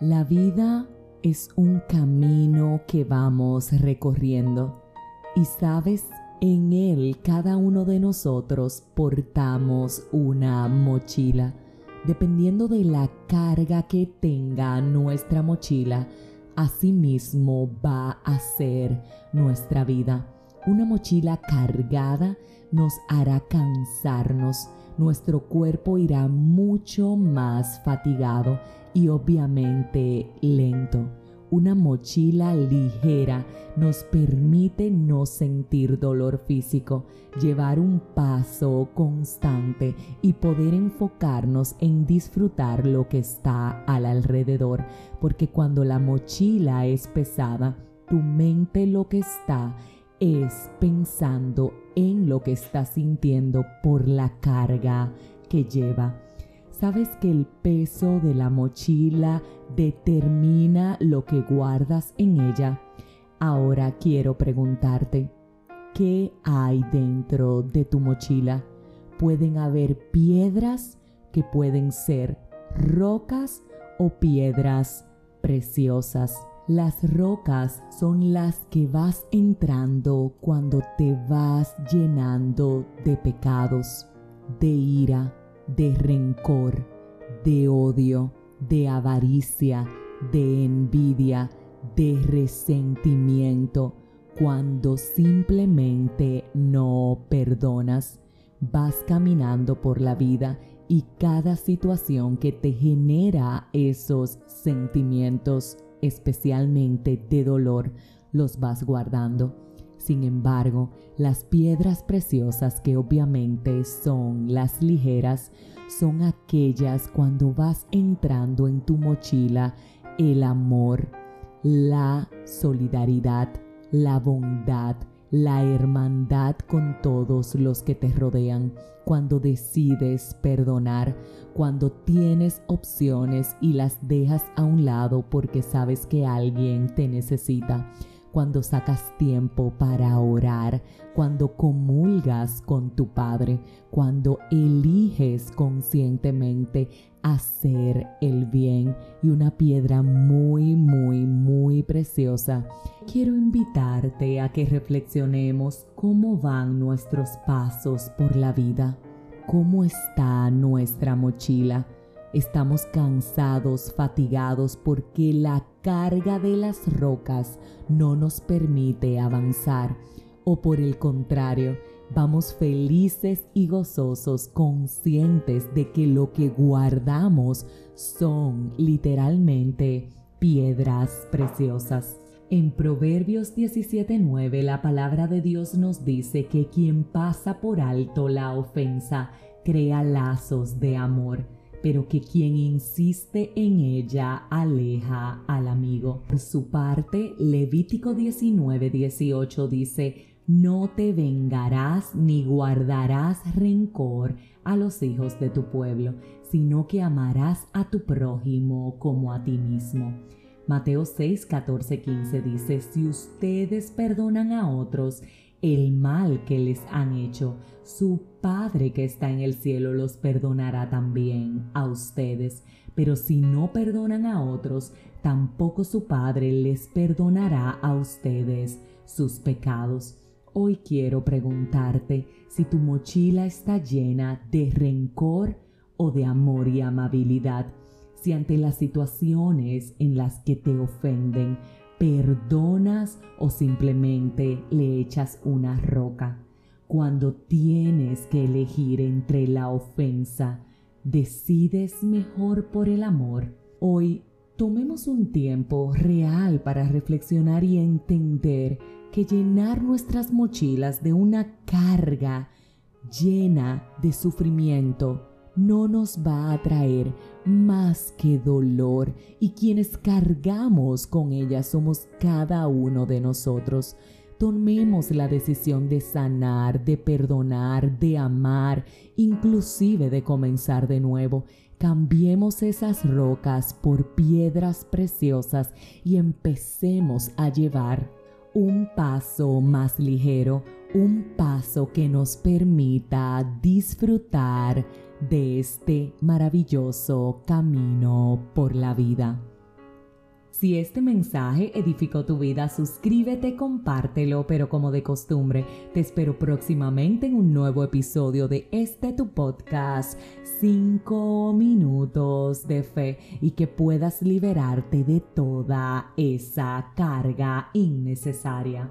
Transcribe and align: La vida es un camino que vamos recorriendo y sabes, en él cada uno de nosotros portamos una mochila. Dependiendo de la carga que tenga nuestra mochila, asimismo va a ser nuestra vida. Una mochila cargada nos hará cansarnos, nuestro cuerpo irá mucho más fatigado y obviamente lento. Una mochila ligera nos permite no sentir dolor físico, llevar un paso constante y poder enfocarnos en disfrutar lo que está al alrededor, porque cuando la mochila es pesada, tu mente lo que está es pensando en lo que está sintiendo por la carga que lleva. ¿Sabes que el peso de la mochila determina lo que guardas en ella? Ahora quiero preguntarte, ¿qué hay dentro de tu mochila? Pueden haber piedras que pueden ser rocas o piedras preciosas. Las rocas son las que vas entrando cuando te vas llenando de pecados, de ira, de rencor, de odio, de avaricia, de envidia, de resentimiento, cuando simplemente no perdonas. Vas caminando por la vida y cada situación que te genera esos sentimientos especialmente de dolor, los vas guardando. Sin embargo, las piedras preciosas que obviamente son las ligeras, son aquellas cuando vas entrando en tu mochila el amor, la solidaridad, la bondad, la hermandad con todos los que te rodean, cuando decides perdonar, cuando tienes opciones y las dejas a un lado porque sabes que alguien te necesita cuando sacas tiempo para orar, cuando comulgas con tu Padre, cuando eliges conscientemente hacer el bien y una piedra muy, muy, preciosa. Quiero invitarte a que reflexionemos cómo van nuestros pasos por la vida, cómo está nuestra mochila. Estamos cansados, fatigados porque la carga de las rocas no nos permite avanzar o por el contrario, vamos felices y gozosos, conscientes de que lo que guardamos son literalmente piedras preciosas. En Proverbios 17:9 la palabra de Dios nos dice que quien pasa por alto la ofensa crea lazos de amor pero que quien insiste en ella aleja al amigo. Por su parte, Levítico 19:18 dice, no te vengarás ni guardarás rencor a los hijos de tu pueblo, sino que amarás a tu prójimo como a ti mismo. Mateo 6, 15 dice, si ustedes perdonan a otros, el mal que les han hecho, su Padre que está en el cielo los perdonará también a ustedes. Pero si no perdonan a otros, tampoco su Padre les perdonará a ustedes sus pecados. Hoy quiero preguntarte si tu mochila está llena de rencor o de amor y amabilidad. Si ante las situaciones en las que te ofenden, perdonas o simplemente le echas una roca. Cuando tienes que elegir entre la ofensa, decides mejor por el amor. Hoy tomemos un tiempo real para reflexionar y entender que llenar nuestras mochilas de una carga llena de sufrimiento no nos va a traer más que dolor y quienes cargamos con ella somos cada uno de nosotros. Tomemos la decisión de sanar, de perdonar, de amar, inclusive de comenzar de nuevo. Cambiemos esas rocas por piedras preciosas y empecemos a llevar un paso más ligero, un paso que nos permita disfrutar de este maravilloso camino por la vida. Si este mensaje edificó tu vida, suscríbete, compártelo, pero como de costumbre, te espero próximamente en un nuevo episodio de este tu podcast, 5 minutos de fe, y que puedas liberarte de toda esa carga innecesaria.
La 0.00 0.24
vida 0.24 0.88
es 1.22 1.50
un 1.54 1.80
camino 1.88 2.80
que 2.88 3.04
vamos 3.04 3.70
recorriendo 3.80 4.82
y 5.36 5.44
sabes, 5.44 6.06
en 6.40 6.72
él 6.72 7.16
cada 7.22 7.56
uno 7.56 7.84
de 7.84 8.00
nosotros 8.00 8.82
portamos 8.94 10.02
una 10.10 10.66
mochila. 10.66 11.54
Dependiendo 12.06 12.66
de 12.66 12.84
la 12.84 13.08
carga 13.28 13.84
que 13.84 14.06
tenga 14.20 14.80
nuestra 14.80 15.42
mochila, 15.42 16.08
asimismo 16.56 17.70
va 17.82 18.18
a 18.24 18.40
ser 18.40 19.00
nuestra 19.32 19.84
vida. 19.84 20.26
Una 20.66 20.84
mochila 20.84 21.36
cargada 21.36 22.36
nos 22.72 22.94
hará 23.08 23.38
cansarnos, 23.48 24.68
nuestro 24.98 25.40
cuerpo 25.40 25.98
irá 25.98 26.28
mucho 26.28 27.16
más 27.16 27.82
fatigado 27.84 28.58
y 28.92 29.08
obviamente 29.08 30.30
lento. 30.40 31.08
Una 31.50 31.74
mochila 31.74 32.54
ligera 32.56 33.46
nos 33.76 34.02
permite 34.04 34.90
no 34.90 35.24
sentir 35.24 36.00
dolor 36.00 36.38
físico, 36.46 37.04
llevar 37.40 37.78
un 37.78 38.00
paso 38.14 38.88
constante 38.94 39.94
y 40.20 40.32
poder 40.32 40.74
enfocarnos 40.74 41.76
en 41.80 42.06
disfrutar 42.06 42.86
lo 42.86 43.08
que 43.08 43.18
está 43.18 43.84
al 43.84 44.06
alrededor, 44.06 44.84
porque 45.20 45.48
cuando 45.48 45.84
la 45.84 45.98
mochila 46.00 46.86
es 46.86 47.06
pesada, 47.06 47.76
tu 48.08 48.16
mente 48.16 48.86
lo 48.86 49.08
que 49.08 49.18
está 49.20 49.76
es 50.20 50.70
pensando 50.80 51.72
en 51.96 52.28
lo 52.28 52.42
que 52.42 52.52
está 52.52 52.84
sintiendo 52.84 53.64
por 53.82 54.08
la 54.08 54.38
carga 54.40 55.12
que 55.48 55.64
lleva. 55.64 56.20
¿Sabes 56.70 57.08
que 57.20 57.30
el 57.30 57.46
peso 57.46 58.20
de 58.20 58.34
la 58.34 58.50
mochila 58.50 59.42
determina 59.76 60.96
lo 61.00 61.24
que 61.24 61.40
guardas 61.40 62.14
en 62.18 62.40
ella? 62.40 62.80
Ahora 63.38 63.96
quiero 63.98 64.36
preguntarte, 64.36 65.30
¿qué 65.94 66.32
hay 66.42 66.84
dentro 66.92 67.62
de 67.62 67.84
tu 67.84 68.00
mochila? 68.00 68.64
Pueden 69.18 69.58
haber 69.58 70.10
piedras 70.10 70.98
que 71.32 71.44
pueden 71.44 71.92
ser 71.92 72.38
rocas 72.76 73.62
o 73.98 74.08
piedras 74.08 75.06
preciosas. 75.40 76.36
Las 76.66 77.02
rocas 77.12 77.82
son 77.90 78.32
las 78.32 78.60
que 78.70 78.86
vas 78.86 79.26
entrando 79.30 80.32
cuando 80.40 80.80
te 80.96 81.14
vas 81.28 81.76
llenando 81.92 82.86
de 83.04 83.18
pecados, 83.18 84.06
de 84.60 84.68
ira, 84.68 85.34
de 85.66 85.92
rencor, 85.92 86.88
de 87.44 87.68
odio, 87.68 88.32
de 88.66 88.88
avaricia, 88.88 89.86
de 90.32 90.64
envidia, 90.64 91.50
de 91.96 92.18
resentimiento, 92.22 93.94
cuando 94.38 94.96
simplemente 94.96 96.46
no 96.54 97.26
perdonas. 97.28 98.20
Vas 98.60 99.04
caminando 99.06 99.82
por 99.82 100.00
la 100.00 100.14
vida 100.14 100.58
y 100.88 101.04
cada 101.18 101.56
situación 101.56 102.38
que 102.38 102.52
te 102.52 102.72
genera 102.72 103.68
esos 103.74 104.38
sentimientos 104.46 105.76
especialmente 106.06 107.16
de 107.28 107.44
dolor, 107.44 107.92
los 108.32 108.58
vas 108.60 108.84
guardando. 108.84 109.54
Sin 109.96 110.22
embargo, 110.22 110.90
las 111.16 111.44
piedras 111.44 112.02
preciosas 112.02 112.80
que 112.80 112.96
obviamente 112.96 113.84
son 113.84 114.52
las 114.52 114.82
ligeras, 114.82 115.50
son 115.88 116.22
aquellas 116.22 117.08
cuando 117.08 117.54
vas 117.54 117.86
entrando 117.90 118.68
en 118.68 118.82
tu 118.82 118.98
mochila 118.98 119.74
el 120.18 120.42
amor, 120.42 121.08
la 121.62 122.28
solidaridad, 122.44 123.48
la 123.90 124.18
bondad, 124.18 124.96
la 125.34 125.64
hermandad 125.64 126.54
con 126.68 126.96
todos 127.02 127.56
los 127.56 127.82
que 127.82 127.96
te 127.96 128.06
rodean, 128.06 128.72
cuando 129.04 129.40
decides 129.40 130.36
perdonar, 130.40 131.16
cuando 131.54 131.90
tienes 131.90 132.62
opciones 132.68 133.56
y 133.60 133.72
las 133.72 133.98
dejas 134.06 134.44
a 134.54 134.62
un 134.62 134.84
lado 134.84 135.24
porque 135.28 135.62
sabes 135.62 136.06
que 136.06 136.24
alguien 136.24 136.94
te 136.94 137.08
necesita 137.08 137.90
cuando 138.30 138.62
sacas 138.62 139.12
tiempo 139.18 139.72
para 139.76 140.20
orar, 140.20 140.82
cuando 141.16 141.56
comulgas 141.56 142.60
con 142.62 142.90
tu 142.90 143.08
Padre, 143.08 143.58
cuando 143.90 144.38
eliges 144.52 145.50
conscientemente 145.50 146.88
hacer 147.22 148.06
el 148.20 148.46
bien 148.46 148.94
y 149.22 149.30
una 149.30 149.56
piedra 149.56 150.02
muy, 150.02 150.76
muy, 150.76 151.23
preciosa. 151.94 152.66
Quiero 153.06 153.36
invitarte 153.36 154.40
a 154.40 154.48
que 154.48 154.66
reflexionemos 154.66 155.86
cómo 155.94 156.36
van 156.36 156.80
nuestros 156.80 157.30
pasos 157.46 158.10
por 158.18 158.34
la 158.34 158.52
vida, 158.52 158.98
cómo 159.46 159.84
está 159.84 160.50
nuestra 160.50 161.14
mochila. 161.14 161.86
Estamos 162.32 162.84
cansados, 162.86 163.94
fatigados 163.96 164.76
porque 164.76 165.32
la 165.32 165.64
carga 165.82 166.40
de 166.40 166.56
las 166.56 166.92
rocas 166.98 167.60
no 167.88 168.16
nos 168.16 168.40
permite 168.40 169.20
avanzar 169.20 169.96
o 170.42 170.60
por 170.60 170.80
el 170.80 170.98
contrario, 170.98 171.78
vamos 172.12 172.54
felices 172.54 173.46
y 173.54 173.68
gozosos, 173.68 174.48
conscientes 174.48 175.72
de 175.76 175.92
que 175.92 176.08
lo 176.08 176.32
que 176.32 176.48
guardamos 176.48 177.66
son 177.94 178.72
literalmente 178.78 180.10
piedras 180.44 181.26
preciosas. 181.32 182.20
En 182.50 182.70
Proverbios 182.70 183.56
17:9 183.56 184.62
la 184.62 184.82
palabra 184.82 185.26
de 185.26 185.40
Dios 185.40 185.74
nos 185.74 186.04
dice 186.04 186.48
que 186.48 186.68
quien 186.68 187.04
pasa 187.04 187.62
por 187.62 187.80
alto 187.80 188.28
la 188.28 188.52
ofensa 188.52 189.30
crea 189.64 190.02
lazos 190.02 190.78
de 190.80 190.98
amor 190.98 191.46
pero 191.82 192.08
que 192.08 192.20
quien 192.20 192.56
insiste 192.56 193.52
en 193.56 193.80
ella 193.80 194.46
aleja 194.48 195.44
al 195.46 195.68
amigo. 195.68 196.22
Por 196.26 196.38
su 196.38 196.70
parte, 196.70 197.34
Levítico 197.38 198.14
19:18 198.14 199.68
dice, 199.68 200.33
no 200.46 200.90
te 200.94 201.12
vengarás 201.12 202.14
ni 202.14 202.44
guardarás 202.44 203.40
rencor 203.54 204.36
a 204.62 204.76
los 204.76 205.02
hijos 205.02 205.38
de 205.40 205.50
tu 205.50 205.64
pueblo, 205.70 206.14
sino 206.50 206.86
que 206.86 207.02
amarás 207.02 207.66
a 207.72 207.88
tu 207.90 208.04
prójimo 208.04 208.98
como 208.98 209.32
a 209.32 209.42
ti 209.42 209.58
mismo. 209.58 210.14
Mateo 210.66 211.04
6, 211.04 211.46
15 211.46 212.42
dice, 212.42 212.80
si 212.80 213.06
ustedes 213.06 213.90
perdonan 213.90 214.52
a 214.52 214.70
otros, 214.70 215.22
el 215.60 215.92
mal 215.92 216.44
que 216.44 216.58
les 216.58 216.80
han 216.90 217.14
hecho, 217.14 217.56
su 217.82 218.22
Padre 218.40 218.92
que 218.92 219.04
está 219.04 219.30
en 219.30 219.40
el 219.40 219.54
cielo 219.54 219.94
los 219.94 220.16
perdonará 220.18 220.90
también 220.90 221.70
a 221.72 221.86
ustedes. 221.86 222.62
Pero 222.94 223.16
si 223.16 223.40
no 223.40 223.72
perdonan 223.72 224.26
a 224.26 224.42
otros, 224.42 224.92
tampoco 225.22 225.84
su 225.84 226.06
Padre 226.06 226.52
les 226.52 226.86
perdonará 226.88 227.70
a 227.70 227.94
ustedes 227.94 228.78
sus 229.06 229.38
pecados. 229.38 230.23
Hoy 230.56 230.76
quiero 230.76 231.24
preguntarte 231.24 232.28
si 232.46 232.64
tu 232.64 232.78
mochila 232.78 233.44
está 233.44 233.78
llena 233.78 234.40
de 234.52 234.70
rencor 234.72 235.56
o 235.96 236.12
de 236.12 236.24
amor 236.24 236.68
y 236.68 236.80
amabilidad. 236.80 237.66
Si 238.14 238.32
ante 238.32 238.56
las 238.56 238.76
situaciones 238.76 239.96
en 239.98 240.16
las 240.16 240.44
que 240.44 240.54
te 240.54 240.78
ofenden, 240.78 241.58
perdonas 241.98 243.18
o 243.40 243.50
simplemente 243.50 244.62
le 244.70 245.00
echas 245.00 245.40
una 245.44 245.80
roca. 245.80 246.38
Cuando 246.86 247.32
tienes 247.32 248.28
que 248.28 248.44
elegir 248.44 249.00
entre 249.00 249.48
la 249.48 249.70
ofensa, 249.70 250.60
decides 251.02 252.04
mejor 252.04 252.66
por 252.66 252.88
el 252.88 253.02
amor. 253.02 253.52
Hoy 253.80 254.22
tomemos 254.56 255.08
un 255.08 255.32
tiempo 255.32 255.92
real 255.92 256.60
para 256.60 256.86
reflexionar 256.86 257.64
y 257.64 257.78
entender 257.78 258.78
que 259.14 259.24
llenar 259.24 259.80
nuestras 259.80 260.32
mochilas 260.32 261.00
de 261.04 261.12
una 261.12 261.46
carga 261.66 262.48
llena 263.16 263.88
de 264.02 264.12
sufrimiento 264.12 265.30
no 265.54 265.86
nos 265.86 266.18
va 266.18 266.50
a 266.50 266.60
traer 266.60 267.14
más 267.44 268.12
que 268.18 268.40
dolor 268.40 269.14
y 269.38 269.50
quienes 269.50 269.96
cargamos 269.98 271.06
con 271.06 271.30
ella 271.30 271.62
somos 271.62 272.08
cada 272.18 272.66
uno 272.66 273.06
de 273.06 273.20
nosotros. 273.20 273.96
Tomemos 274.36 275.12
la 275.12 275.28
decisión 275.28 275.88
de 275.88 276.00
sanar, 276.00 276.84
de 276.84 276.96
perdonar, 276.96 278.00
de 278.00 278.18
amar, 278.18 278.84
inclusive 279.14 280.10
de 280.10 280.24
comenzar 280.24 280.88
de 280.88 280.98
nuevo. 280.98 281.44
Cambiemos 281.78 282.64
esas 282.64 283.08
rocas 283.08 283.74
por 283.74 284.16
piedras 284.16 284.84
preciosas 284.84 285.72
y 286.02 286.16
empecemos 286.16 287.30
a 287.36 287.48
llevar 287.48 288.23
un 288.54 288.88
paso 288.94 289.60
más 289.60 289.98
ligero, 289.98 290.62
un 290.94 291.34
paso 291.36 291.90
que 291.92 292.08
nos 292.08 292.36
permita 292.36 293.44
disfrutar 293.60 294.86
de 295.28 295.58
este 295.58 296.14
maravilloso 296.20 297.42
camino 297.46 298.40
por 298.54 298.74
la 298.74 298.94
vida. 298.94 299.40
Si 300.54 300.78
este 300.78 301.02
mensaje 301.02 301.76
edificó 301.76 302.24
tu 302.24 302.38
vida, 302.38 302.68
suscríbete, 302.68 303.56
compártelo, 303.56 304.46
pero 304.46 304.68
como 304.68 304.92
de 304.92 305.02
costumbre, 305.02 305.66
te 305.92 305.98
espero 305.98 306.38
próximamente 306.38 307.26
en 307.26 307.34
un 307.34 307.52
nuevo 307.52 307.82
episodio 307.82 308.46
de 308.46 308.68
este 308.70 309.12
tu 309.12 309.30
podcast, 309.30 310.16
5 310.60 311.52
minutos 311.54 312.68
de 312.68 312.84
fe, 312.84 313.18
y 313.40 313.50
que 313.50 313.66
puedas 313.66 314.22
liberarte 314.22 315.02
de 315.02 315.18
toda 315.18 316.12
esa 316.16 316.92
carga 316.94 317.70
innecesaria. 317.72 318.88